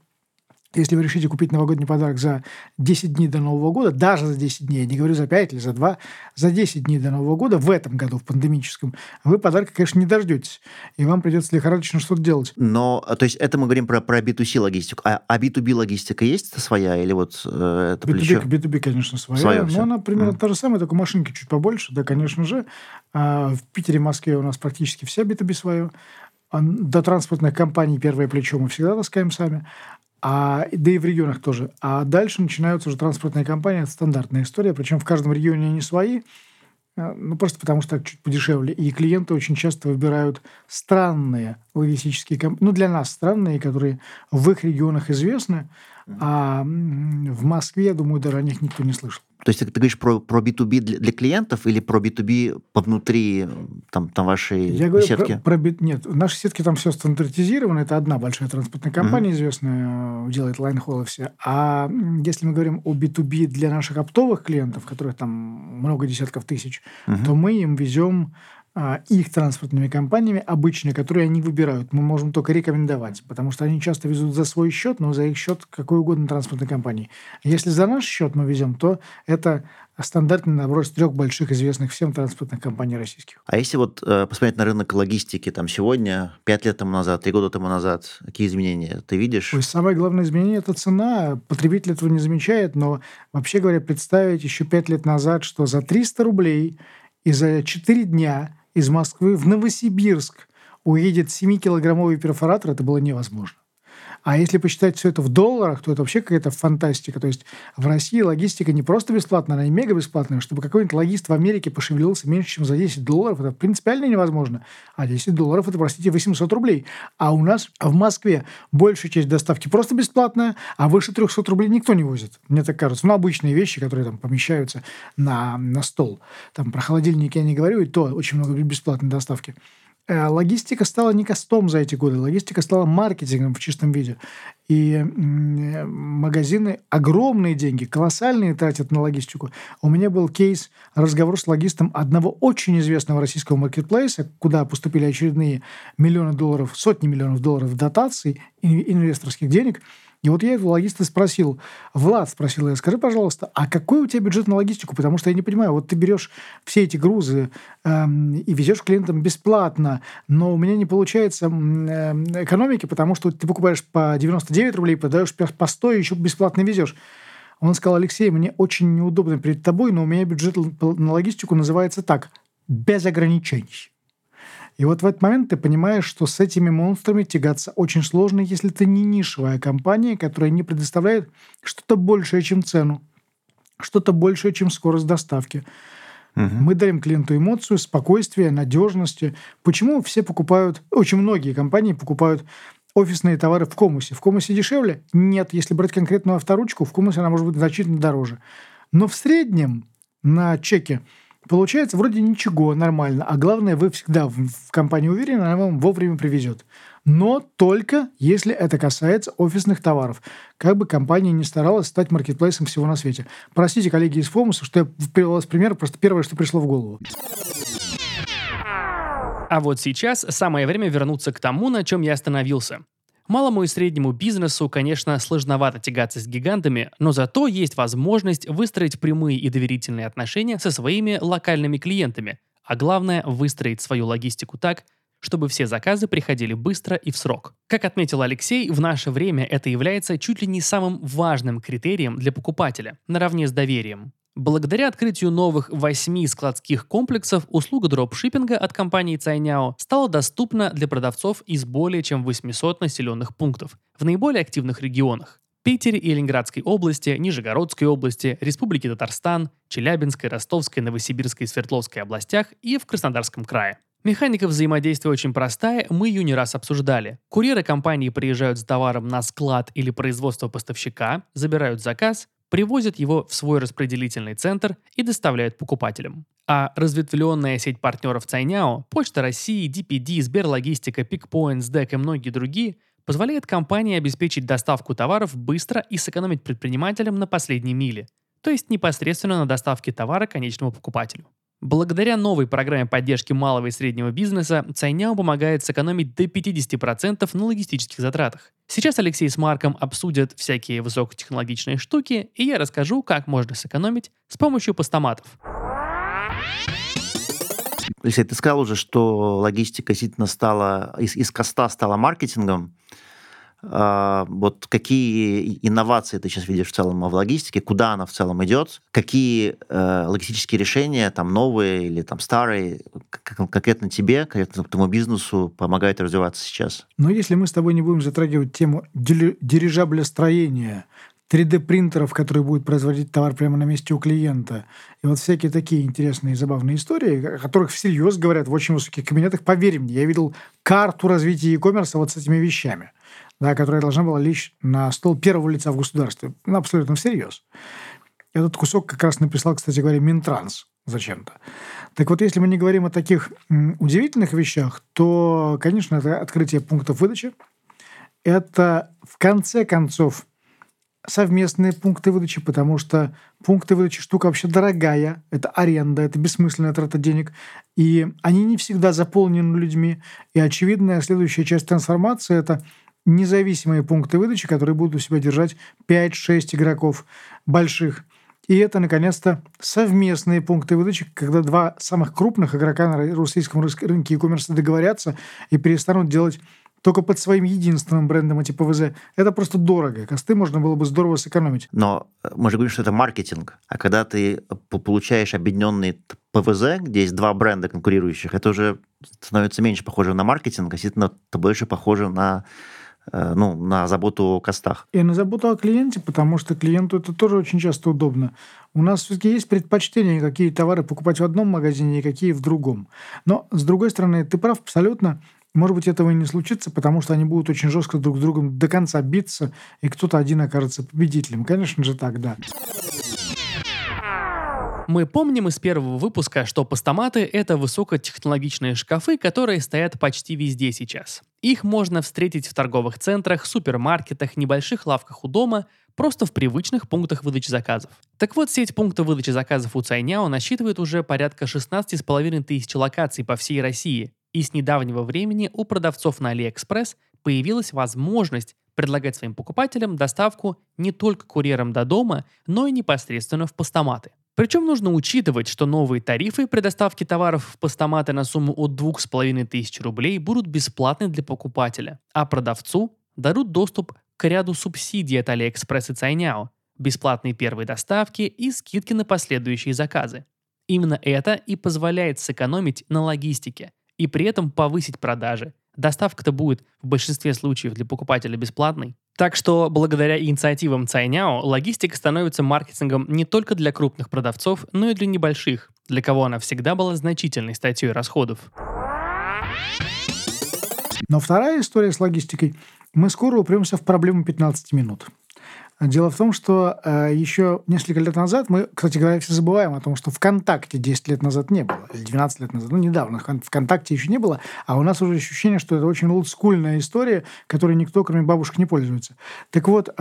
[0.79, 2.43] если вы решите купить новогодний подарок за
[2.77, 5.59] 10 дней до Нового года, даже за 10 дней, я не говорю за 5 или
[5.59, 5.97] за 2,
[6.35, 10.05] за 10 дней до Нового года, в этом году, в пандемическом, вы подарка, конечно, не
[10.05, 10.61] дождетесь.
[10.97, 12.53] И вам придется лихорадочно что-то делать.
[12.55, 15.01] Но, то есть, это мы говорим про, про B2C логистику.
[15.05, 16.97] А, а B2B логистика есть своя?
[16.97, 18.39] Или вот э, это B2B, плечо?
[18.41, 19.41] B2B, конечно, своя.
[19.41, 20.37] своя но она примерно mm.
[20.37, 22.65] та же самая, только машинки чуть побольше, да, конечно же.
[23.13, 25.91] А в Питере, Москве у нас практически вся B2B свое.
[26.51, 29.65] А до транспортных компаний первое плечо мы всегда таскаем сами
[30.27, 31.69] а, да и в регионах тоже.
[31.81, 36.21] А дальше начинаются уже транспортные компании, это стандартная история, причем в каждом регионе они свои,
[36.97, 38.73] э, ну, просто потому что так чуть подешевле.
[38.73, 43.99] И клиенты очень часто выбирают странные логистические компании, ну, для нас странные, которые
[44.31, 45.69] в их регионах известны,
[46.19, 49.21] а в Москве, я думаю, даже о них никто не слышал.
[49.43, 53.47] То есть ты, ты говоришь про, про B2B для, для клиентов или про B2B внутри
[53.91, 55.39] там, там вашей Я говорю сетки?
[55.43, 57.79] Про, про, нет, в нашей сетке там все стандартизировано.
[57.79, 59.33] Это одна большая транспортная компания, mm-hmm.
[59.33, 61.33] известная, делает лайнхоллы все.
[61.43, 61.91] А
[62.23, 67.25] если мы говорим о B2B для наших оптовых клиентов, которых там много десятков тысяч, mm-hmm.
[67.25, 68.33] то мы им везем
[69.07, 71.93] их транспортными компаниями обычные, которые они выбирают.
[71.93, 75.37] Мы можем только рекомендовать, потому что они часто везут за свой счет, но за их
[75.37, 77.09] счет какой угодно транспортной компании.
[77.43, 79.63] Если за наш счет мы везем, то это
[80.03, 83.41] стандартный набор из трех больших известных всем транспортных компаний российских.
[83.45, 87.31] А если вот э, посмотреть на рынок логистики там сегодня, пять лет тому назад, три
[87.31, 89.53] года тому назад, какие изменения ты видишь?
[89.53, 91.39] Ой, самое главное изменение– это цена.
[91.47, 92.99] Потребитель этого не замечает, но
[93.31, 96.77] вообще говоря, представить еще пять лет назад, что за 300 рублей
[97.23, 100.47] и за 4 дня из Москвы в Новосибирск
[100.83, 103.57] уедет 7-килограммовый перфоратор, это было невозможно.
[104.25, 107.19] А если посчитать все это в долларах, то это вообще какая-то фантастика.
[107.19, 107.45] То есть
[107.77, 110.39] в России логистика не просто бесплатная, она и мега бесплатная.
[110.39, 114.65] Чтобы какой-нибудь логист в Америке пошевелился меньше, чем за 10 долларов, это принципиально невозможно.
[114.95, 116.87] А 10 долларов– это, простите, 800 рублей.
[117.19, 121.93] А у нас в Москве большая часть доставки просто бесплатная, а выше 300 рублей никто
[121.93, 122.39] не возит.
[122.49, 123.05] Мне так кажется.
[123.05, 124.81] Ну, обычные вещи, которые там помещаются
[125.17, 126.19] на, на стол.
[126.53, 129.53] Там про холодильник я не говорю, и то очень много бесплатной доставки.
[130.07, 134.17] Э, логистика стала не костом за эти годы, логистика стала маркетингом в чистом виде.
[134.67, 139.49] И магазины огромные деньги, колоссальные тратят на логистику.
[139.81, 145.63] У меня был кейс, разговор с логистом одного очень известного российского маркетплейса, куда поступили очередные
[145.97, 149.81] миллионы долларов, сотни миллионов долларов дотаций, инвесторских денег–
[150.25, 151.59] и вот я этого логиста спросил,
[151.93, 154.95] Влад спросил, я, скажи, пожалуйста, а какой у тебя бюджет на логистику?
[154.95, 156.31] Потому что я не понимаю, вот ты берешь
[156.63, 157.49] все эти грузы
[157.83, 163.45] эм, и везешь клиентам бесплатно, но у меня не получается э, экономики, потому что ты
[163.45, 166.95] покупаешь по 99 рублей, продаешь по 100 и еще бесплатно везешь.
[167.59, 172.01] Он сказал, Алексей, мне очень неудобно перед тобой, но у меня бюджет на логистику называется
[172.01, 172.29] так–
[172.67, 173.91] без ограничений.
[174.77, 178.69] И вот в этот момент ты понимаешь, что с этими монстрами тягаться очень сложно, если
[178.69, 181.29] ты не нишевая компания, которая не предоставляет
[181.63, 183.01] что-то большее, чем цену,
[183.79, 185.63] что-то большее, чем скорость доставки.
[186.35, 186.43] Угу.
[186.43, 189.35] Мы даем клиенту эмоцию, спокойствие, надежности.
[189.63, 192.43] Почему все покупают, очень многие компании покупают
[192.93, 194.13] офисные товары в комусе?
[194.13, 195.03] В комусе дешевле?
[195.13, 195.53] Нет.
[195.53, 198.39] Если брать конкретную авторучку, в комусе она может быть значительно дороже.
[198.91, 199.87] Но в среднем
[200.23, 201.01] на чеке
[201.47, 203.23] Получается, вроде ничего, нормально.
[203.25, 206.65] А главное, вы всегда в, компании уверены, она вам вовремя привезет.
[207.05, 210.23] Но только если это касается офисных товаров.
[210.57, 213.27] Как бы компания не старалась стать маркетплейсом всего на свете.
[213.53, 216.99] Простите, коллеги из Фомуса, что я привел вас пример, просто первое, что пришло в голову.
[219.47, 222.79] А вот сейчас самое время вернуться к тому, на чем я остановился.
[223.27, 229.39] Малому и среднему бизнесу, конечно, сложновато тягаться с гигантами, но зато есть возможность выстроить прямые
[229.39, 234.83] и доверительные отношения со своими локальными клиентами, а главное– выстроить свою логистику так,
[235.19, 237.55] чтобы все заказы приходили быстро и в срок.
[237.65, 242.31] Как отметил Алексей, в наше время это является чуть ли не самым важным критерием для
[242.31, 244.13] покупателя, наравне с доверием.
[244.35, 251.41] Благодаря открытию новых восьми складских комплексов услуга дропшиппинга от компании Цайняо стала доступна для продавцов
[251.43, 255.39] из более чем 800 населенных пунктов в наиболее активных регионах.
[255.63, 262.77] Питере и Ленинградской области, Нижегородской области, Республике Татарстан, Челябинской, Ростовской, Новосибирской и Свердловской областях и
[262.77, 263.79] в Краснодарском крае.
[264.03, 267.17] Механика взаимодействия очень простая, мы ее не раз обсуждали.
[267.29, 273.33] Курьеры компании приезжают с товаром на склад или производство поставщика, забирают заказ, привозят его в
[273.33, 276.25] свой распределительный центр и доставляют покупателям.
[276.47, 283.45] А разветвленная сеть партнеров Цайняо, Почта России, DPD, Сберлогистика, Пикпоинт, СДЭК и многие другие позволяет
[283.45, 288.07] компании обеспечить доставку товаров быстро и сэкономить предпринимателям на последней миле,
[288.41, 291.27] то есть непосредственно на доставке товара конечному покупателю.
[291.61, 297.99] Благодаря новой программе поддержки малого и среднего бизнеса, Цайняо помогает сэкономить до 50% на логистических
[297.99, 298.51] затратах.
[298.67, 304.37] Сейчас Алексей с Марком обсудят всякие высокотехнологичные штуки, и я расскажу, как можно сэкономить с
[304.37, 305.25] помощью постаматов.
[308.03, 312.75] Алексей, ты сказал уже, что логистика действительно стала, из, из коста стала маркетингом.
[313.71, 318.43] А, вот какие инновации ты сейчас видишь в целом в логистике, куда она в целом
[318.43, 325.53] идет, какие э, логистические решения, там новые или там старые, конкретно тебе, конкретно твоему бизнесу
[325.57, 326.85] помогают развиваться сейчас?
[326.97, 330.85] Но если мы с тобой не будем затрагивать тему дирижаблестроения,
[331.31, 334.65] 3D-принтеров, которые будут производить товар прямо на месте у клиента.
[335.03, 339.05] И вот всякие такие интересные и забавные истории, о которых всерьез говорят в очень высоких
[339.05, 339.41] кабинетах.
[339.41, 342.91] Поверь мне, я видел карту развития e-commerce вот с этими вещами
[343.39, 346.33] да, которая должна была лечь на стол первого лица в государстве.
[346.45, 347.43] Ну, абсолютно всерьез.
[348.33, 351.33] Этот кусок как раз написал, кстати говоря, Минтранс зачем-то.
[351.93, 353.31] Так вот, если мы не говорим о таких
[353.79, 357.33] удивительных вещах, то, конечно, это открытие пунктов выдачи.
[358.23, 360.25] Это, в конце концов,
[361.07, 366.97] совместные пункты выдачи, потому что пункты выдачи штука вообще дорогая, это аренда, это бессмысленная трата
[366.97, 367.31] денег,
[367.77, 370.01] и они не всегда заполнены людьми.
[370.33, 372.63] И очевидная следующая часть трансформации– это
[373.05, 375.55] независимые пункты выдачи, которые будут у себя держать
[375.87, 377.05] 5-6 игроков
[377.45, 378.03] больших.
[378.47, 384.53] И это, наконец-то, совместные пункты выдачи, когда два самых крупных игрока на российском рынке e-commerce
[384.53, 385.17] договорятся
[385.49, 386.39] и перестанут делать
[386.81, 388.93] только под своим единственным брендом эти ПВЗ.
[389.15, 390.05] Это просто дорого.
[390.05, 391.67] Косты можно было бы здорово сэкономить.
[391.71, 393.57] Но э, мы же говорим, что это маркетинг.
[393.67, 395.99] А когда ты получаешь объединенный
[396.31, 398.77] ПВЗ, где есть два бренда конкурирующих, это уже
[399.19, 402.49] становится меньше похоже на маркетинг, а действительно больше похоже на Э,
[403.11, 404.87] ну, на заботу о костах.
[404.91, 408.33] И на заботу о клиенте, потому что клиенту это тоже очень часто удобно.
[408.73, 412.87] У нас все-таки есть предпочтение, какие товары покупать в одном магазине и какие в другом.
[413.25, 415.21] Но, с другой стороны, ты прав абсолютно.
[415.53, 418.59] Может быть, этого и не случится, потому что они будут очень жестко друг с другом
[418.59, 421.45] до конца биться, и кто-то один окажется победителем.
[421.45, 422.35] Конечно же так, да.
[424.87, 431.23] Мы помним из первого выпуска, что постаматы— это высокотехнологичные шкафы, которые стоят почти везде сейчас.
[431.41, 437.23] Их можно встретить в торговых центрах, супермаркетах, небольших лавках у дома, просто в привычных пунктах
[437.23, 437.89] выдачи заказов.
[438.17, 443.35] Так вот, сеть пунктов выдачи заказов у Цайняо насчитывает уже порядка 16,5 тысяч локаций по
[443.35, 449.95] всей России, и с недавнего времени у продавцов на AliExpress появилась возможность предлагать своим покупателям
[449.95, 454.11] доставку не только курьером до дома, но и непосредственно в постаматы.
[454.35, 459.81] Причем нужно учитывать, что новые тарифы при доставке товаров в постаматы на сумму от 2500
[459.81, 465.95] рублей будут бесплатны для покупателя, а продавцу дадут доступ к ряду субсидий от AliExpress и
[465.95, 470.25] Цайняо, бесплатные первые доставки и скидки на последующие заказы.
[470.67, 476.87] Именно это и позволяет сэкономить на логистике и при этом повысить продажи– Доставка-то будет в
[476.87, 478.95] большинстве случаев для покупателя бесплатной.
[479.17, 484.93] Так что благодаря инициативам Цайняо логистика становится маркетингом не только для крупных продавцов, но и
[484.93, 488.51] для небольших, для кого она всегда была значительной статьей расходов.
[491.07, 492.55] Но вторая история с логистикой.
[492.93, 495.05] Мы скоро упремся в проблему 15 минут.
[495.81, 499.81] Дело в том, что э, еще несколько лет назад мы, кстати говоря, все забываем о
[499.81, 503.93] том, что ВКонтакте 10 лет назад не было, или 12 лет назад, ну, недавно ВКонтакте
[503.93, 508.05] еще не было, а у нас уже ощущение, что это очень олдскульная история, которой никто,
[508.05, 509.17] кроме бабушек, не пользуется.
[509.49, 509.93] Так вот, э,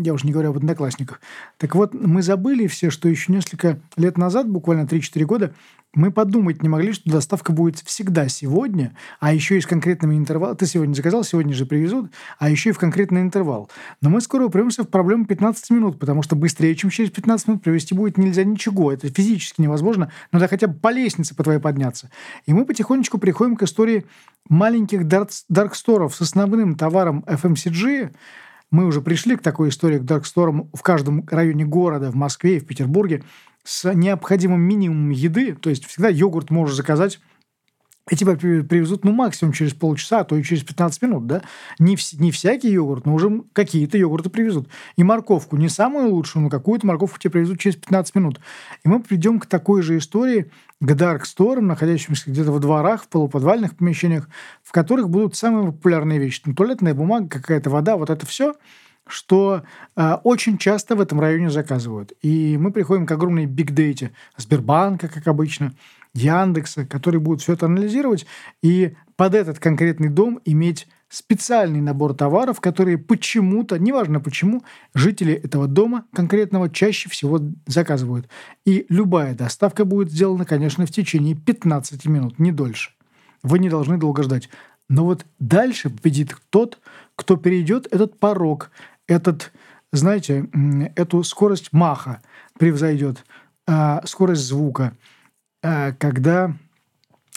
[0.00, 1.20] я уже не говорю об одноклассниках.
[1.56, 5.54] Так вот, мы забыли все, что еще несколько лет назад, буквально 3-4 года,
[5.96, 10.56] мы подумать не могли, что доставка будет всегда сегодня, а еще и с конкретными интервалами.
[10.56, 13.70] Ты сегодня заказал, сегодня же привезут, а еще и в конкретный интервал.
[14.02, 17.62] Но мы скоро упремся в проблему 15 минут, потому что быстрее, чем через 15 минут
[17.62, 18.92] привезти будет нельзя ничего.
[18.92, 20.12] Это физически невозможно.
[20.32, 22.10] Надо хотя бы по лестнице по твоей подняться.
[22.44, 24.04] И мы потихонечку приходим к истории
[24.50, 28.12] маленьких дарксторов с основным товаром FMCG,
[28.70, 32.60] мы уже пришли к такой истории, к дарксторам в каждом районе города, в Москве и
[32.60, 33.22] в Петербурге,
[33.66, 37.18] с необходимым минимумом еды, то есть всегда йогурт можешь заказать
[38.08, 41.42] и тебя привезут, ну, максимум через полчаса, а то и через 15 минут, да?
[41.80, 44.68] Не, вс- не всякий йогурт, но уже какие-то йогурты привезут.
[44.96, 48.40] И морковку, не самую лучшую, но какую-то морковку тебе привезут через 15 минут.
[48.84, 53.76] И мы придем к такой же истории, к Store, находящимся где-то в дворах, в полуподвальных
[53.76, 54.28] помещениях,
[54.62, 56.42] в которых будут самые популярные вещи.
[56.42, 58.54] Там туалетная бумага, какая-то вода, вот это все–
[59.06, 59.62] что
[59.94, 62.12] э, очень часто в этом районе заказывают.
[62.22, 65.74] И мы приходим к огромной бигдейте Сбербанка, как обычно,
[66.14, 68.26] Яндекса, которые будут все это анализировать
[68.62, 74.64] и под этот конкретный дом иметь специальный набор товаров, которые почему-то, неважно почему,
[74.94, 78.28] жители этого дома конкретного чаще всего заказывают.
[78.64, 82.90] И любая доставка будет сделана, конечно, в течение 15 минут, не дольше.
[83.42, 84.48] Вы не должны долго ждать.
[84.88, 86.78] Но вот дальше победит тот,
[87.14, 88.70] кто перейдет этот порог,
[89.06, 89.52] этот,
[89.92, 90.48] знаете,
[90.96, 92.22] эту скорость маха
[92.58, 93.24] превзойдет,
[93.66, 94.96] а, скорость звука,
[95.62, 96.54] а, когда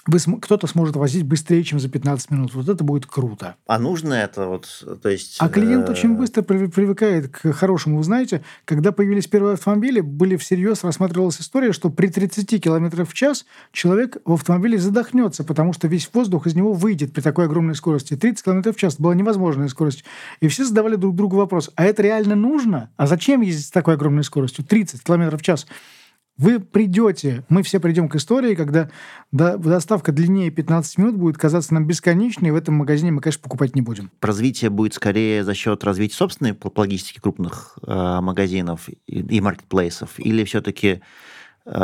[0.09, 2.53] вы, кто-то сможет возить быстрее, чем за 15 минут.
[2.53, 3.55] Вот это будет круто.
[3.67, 5.37] А нужно это вот, то есть...
[5.39, 5.91] А клиент э...
[5.91, 7.97] очень быстро привыкает к хорошему.
[7.97, 13.13] Вы знаете, когда появились первые автомобили, были всерьез рассматривалась история, что при 30 км в
[13.13, 17.75] час человек в автомобиле задохнется, потому что весь воздух из него выйдет при такой огромной
[17.75, 18.15] скорости.
[18.15, 20.03] 30 км в час была невозможная скорость.
[20.41, 22.89] И все задавали друг другу вопрос, а это реально нужно?
[22.97, 24.65] А зачем ездить с такой огромной скоростью?
[24.65, 25.67] 30 км в час.
[26.39, 28.89] Вы придете, мы все придем к истории, когда
[29.33, 33.75] доставка длиннее 15 минут будет казаться нам бесконечной, и в этом магазине мы, конечно, покупать
[33.75, 34.09] не будем.
[34.21, 40.45] Развитие будет скорее за счет развития собственной логистики крупных э, магазинов и, и маркетплейсов, или
[40.45, 41.01] все-таки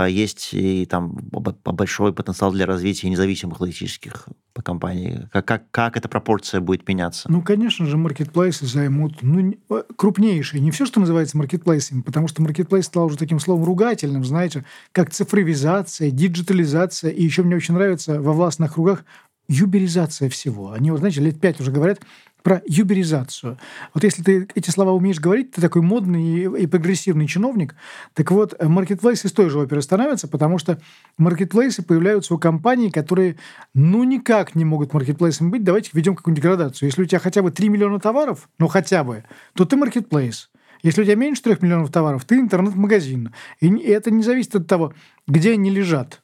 [0.08, 1.15] есть и там
[1.63, 4.28] большой потенциал для развития независимых логистических
[4.63, 5.19] компаний.
[5.32, 7.30] Как, как, как эта пропорция будет меняться?
[7.32, 10.62] Ну, конечно же, маркетплейсы займут ну, э, крупнейшие.
[10.62, 15.12] Не все, что называется маркетплейсами, потому что маркетплейс стал уже таким словом ругательным, знаете, как
[15.12, 17.12] цифровизация, диджитализация.
[17.12, 19.04] И еще мне очень нравится во властных кругах
[19.48, 20.71] юберизация всего.
[20.71, 22.02] Они, вот, знаете, лет пять уже говорят,
[22.45, 23.58] про юберизацию.
[23.95, 27.73] Вот если ты эти слова умеешь говорить, ты такой модный и прогрессивный чиновник,
[28.13, 30.79] так вот, маркетплейсы с той же оперы становятся, потому что
[31.17, 33.38] маркетплейсы появляются у компаний, которые
[33.73, 35.63] ну никак не могут маркетплейсами быть.
[35.63, 36.88] Давайте введем какую-нибудь градацию.
[36.88, 39.23] Если у тебя хотя бы 3 миллиона товаров, ну хотя бы,
[39.55, 40.51] то ты маркетплейс.
[40.84, 43.34] Если у тебя меньше 3 миллионов товаров, ты интернет-магазин.
[43.60, 44.93] И это не зависит от того,
[45.27, 46.21] где они лежат.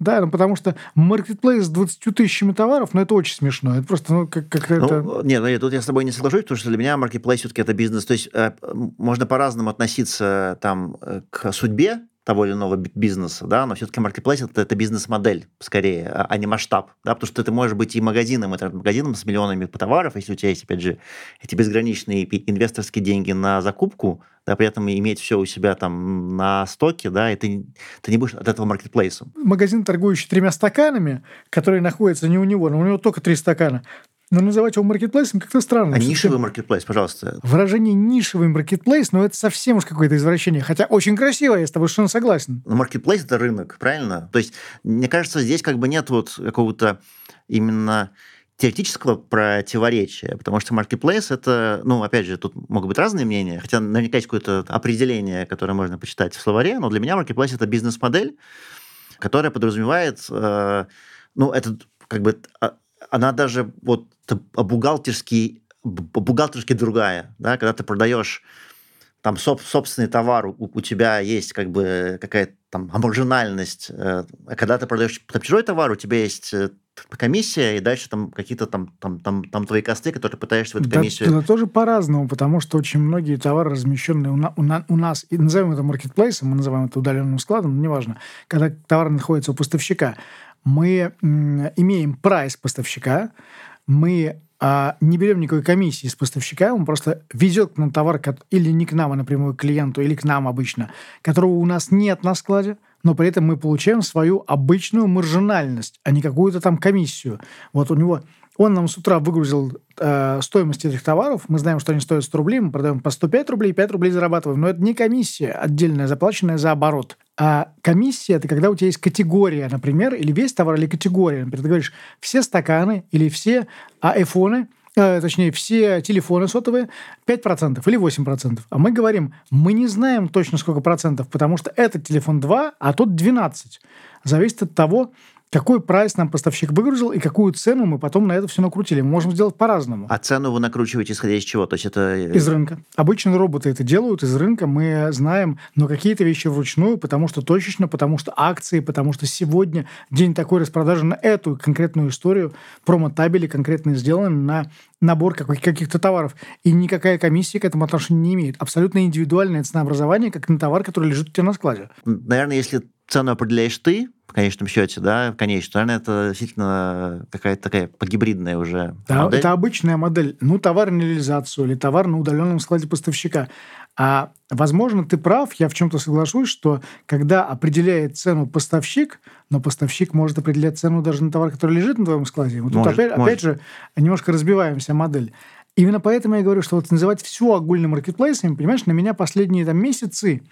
[0.00, 3.76] Да, ну потому что маркетплейс с 20 тысячами товаров, ну это очень смешно.
[3.76, 5.20] Это просто, ну, как, как ну, это...
[5.24, 7.74] Нет, ну, тут я с тобой не соглашусь, потому что для меня маркетплейс все-таки это
[7.74, 8.04] бизнес.
[8.04, 8.52] То есть э,
[8.98, 14.40] можно по-разному относиться там э, к судьбе того или иного бизнеса, да, но все-таки маркетплейс
[14.40, 18.00] это, это бизнес-модель скорее, а, а не масштаб, да, потому что ты можешь быть и
[18.00, 20.98] магазином, интернет-магазином с миллионами товаров, если у тебя есть, опять же,
[21.42, 26.66] эти безграничные инвесторские деньги на закупку, да, при этом иметь все у себя там на
[26.66, 27.66] стоке, да, и ты,
[28.00, 29.32] ты не будешь от этого маркетплейсом.
[29.36, 33.82] Магазин, торгующий тремя стаканами, которые находятся не у него, но у него только три стакана,
[34.30, 35.96] но называть его маркетплейсом как-то странно.
[35.96, 37.38] А нишевый маркетплейс, пожалуйста.
[37.42, 40.62] Выражение нишевый маркетплейс, но это совсем уж какое-то извращение.
[40.62, 42.62] Хотя очень красиво, я с тобой совершенно согласен.
[42.64, 44.28] Но маркетплейс– это рынок, правильно?
[44.32, 47.00] То есть, мне кажется, здесь как бы нет вот какого-то
[47.48, 48.10] именно
[48.56, 53.80] теоретического противоречия, потому что marketplace это, ну, опять же, тут могут быть разные мнения, хотя
[53.80, 58.36] наверняка есть какое-то определение, которое можно почитать в словаре, но для меня marketplace это бизнес-модель,
[59.18, 60.84] которая подразумевает, э,
[61.34, 62.76] ну, это как бы, а,
[63.10, 64.06] она даже вот
[64.54, 68.42] бухгалтерский, бухгалтерски другая, да, когда ты продаешь
[69.24, 74.54] там соб, собственный товар, у, у тебя есть как бы какая-то там маржинальность, э, а
[74.54, 76.68] когда ты продаешь там, чужой товар, у тебя есть э,
[77.08, 80.90] комиссия, и дальше там какие-то там, там, там, там твои косты, которые пытаешься в эту
[80.90, 81.30] комиссию...
[81.30, 84.96] Да, это тоже по-разному, потому что очень многие товары размещенные у, на, у, на, у
[84.98, 89.54] нас, и назовем это маркетплейсом, мы называем это удаленным складом, неважно, когда товар находится у
[89.54, 90.16] поставщика,
[90.64, 93.30] мы имеем прайс поставщика,
[93.86, 98.20] мы а, не берем никакой комиссии с поставщика, он просто везет к нам товар
[98.50, 100.90] или не к нам, а напрямую к клиенту, или к нам обычно,
[101.22, 106.10] которого у нас нет на складе, но при этом мы получаем свою обычную маржинальность, а
[106.10, 107.40] не какую-то там комиссию.
[107.72, 108.22] Вот у него
[108.56, 111.42] он нам с утра выгрузил э, стоимость этих товаров.
[111.48, 114.60] Мы знаем, что они стоят 100 рублей, мы продаем по 105 рублей, 5 рублей зарабатываем.
[114.60, 117.18] Но это не комиссия отдельная, заплаченная за оборот.
[117.36, 121.44] А комиссия– это когда у тебя есть категория, например, или весь товар, или категория.
[121.44, 123.66] Например, ты говоришь, все стаканы или все
[124.00, 126.88] айфоны– э, точнее, все телефоны сотовые
[127.26, 128.60] 5% или 8%.
[128.70, 132.92] А мы говорим, мы не знаем точно сколько процентов, потому что этот телефон 2, а
[132.92, 133.80] тот 12.
[134.24, 135.12] Зависит от того,
[135.54, 139.02] какой прайс нам поставщик выгрузил и какую цену мы потом на это все накрутили.
[139.02, 140.06] Мы можем сделать по-разному.
[140.10, 141.64] А цену вы накручиваете исходя из чего?
[141.66, 142.00] То есть это...
[142.16, 142.80] э, Из рынка.
[142.96, 144.66] Обычно роботы это делают из рынка.
[144.66, 149.86] Мы знаем, но какие-то вещи вручную, потому что точечно, потому что акции, потому что сегодня
[150.10, 152.52] день такой распродажи на эту конкретную историю,
[152.84, 156.34] промо-табели конкретно сделаны на набор каких- каких-то товаров.
[156.64, 158.56] И никакая комиссия к этому отношения не имеет.
[158.58, 161.90] Абсолютно индивидуальное ценообразование, как на товар, который лежит у тебя на складе.
[162.04, 167.62] Наверное, если цену определяешь ты, в конечном счете, да, в конечном, наверное, это действительно какая-то
[167.62, 169.38] такая погибридная уже Да, модель.
[169.38, 170.36] это обычная модель.
[170.40, 173.48] Ну, товар на реализацию или товар на удаленном складе поставщика.
[173.96, 180.14] А, возможно, ты прав, я в чем-то соглашусь, что когда определяет цену поставщик, но поставщик
[180.14, 182.60] может определять цену даже на товар, который лежит на твоем складе.
[182.60, 183.28] Вот тут Может, опять, может.
[183.28, 183.60] опять же
[183.94, 185.32] немножко разбиваемся модель.
[185.76, 189.76] Именно поэтому я говорю, что вот называть все огульным маркетплейсами, понимаешь, на меня последние там,
[189.76, 190.42] месяцы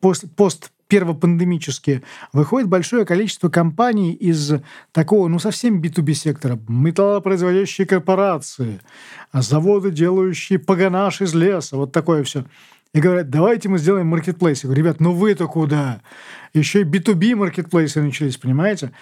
[0.00, 2.02] пост, пост первопандемические,
[2.34, 4.52] выходит большое количество компаний из
[4.92, 6.58] такого, ну, совсем B2B сектора.
[6.68, 8.78] Металлопроизводящие корпорации,
[9.32, 12.44] заводы, делающие паганаш из леса, вот такое все.
[12.92, 14.64] И говорят, давайте мы сделаем маркетплейс.
[14.64, 16.02] Я говорю, ребят, ну вы-то куда?
[16.52, 18.92] Еще и B2B маркетплейсы начались, понимаете?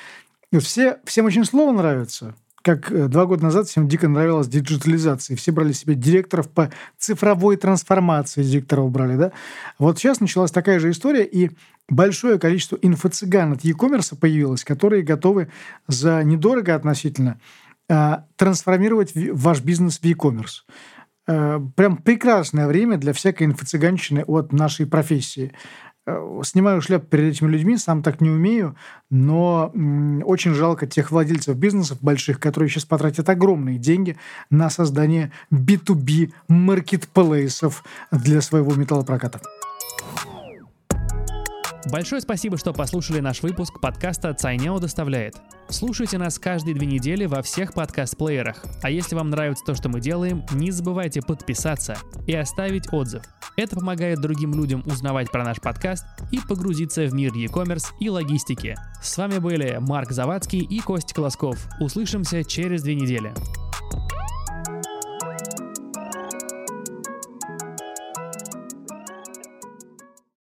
[0.60, 2.36] Все, всем очень слово нравится.
[2.62, 5.36] Как э, два года назад всем дико нравилась диджитализация.
[5.36, 9.32] Все брали себе директоров по цифровой трансформации, директоров брали, да?
[9.78, 11.50] Вот сейчас началась такая же история, и
[11.88, 15.48] большое количество инфо-цыган от e-commerce появилось, которые готовы
[15.88, 17.40] за недорого относительно
[17.88, 20.62] а, трансформировать ваш бизнес в e-commerce.
[21.26, 25.52] Э, Прям прекрасное время для всякой инфо-цыганщины от нашей профессии.
[26.10, 28.74] Э, Снимаю шляпу перед этими людьми, сам так не умею,
[29.10, 29.72] но
[30.24, 34.16] очень жалко тех владельцев бизнесов больших, которые сейчас потратят огромные деньги
[34.50, 39.40] на создание B2B маркетплейсов для своего металлопроката.
[41.86, 45.36] Большое спасибо, что послушали наш выпуск подкаста «Цайняо доставляет».
[45.70, 48.62] Слушайте нас каждые две недели во всех подкаст-плеерах.
[48.82, 53.22] А если вам нравится то, что мы делаем, не забывайте подписаться и оставить отзыв.
[53.56, 58.76] Это помогает другим людям узнавать про наш подкаст и погрузиться в мир e-commerce и логистики.
[59.02, 61.66] С вами были Марк Завадский и Костя Колосков.
[61.80, 63.32] Услышимся через две недели.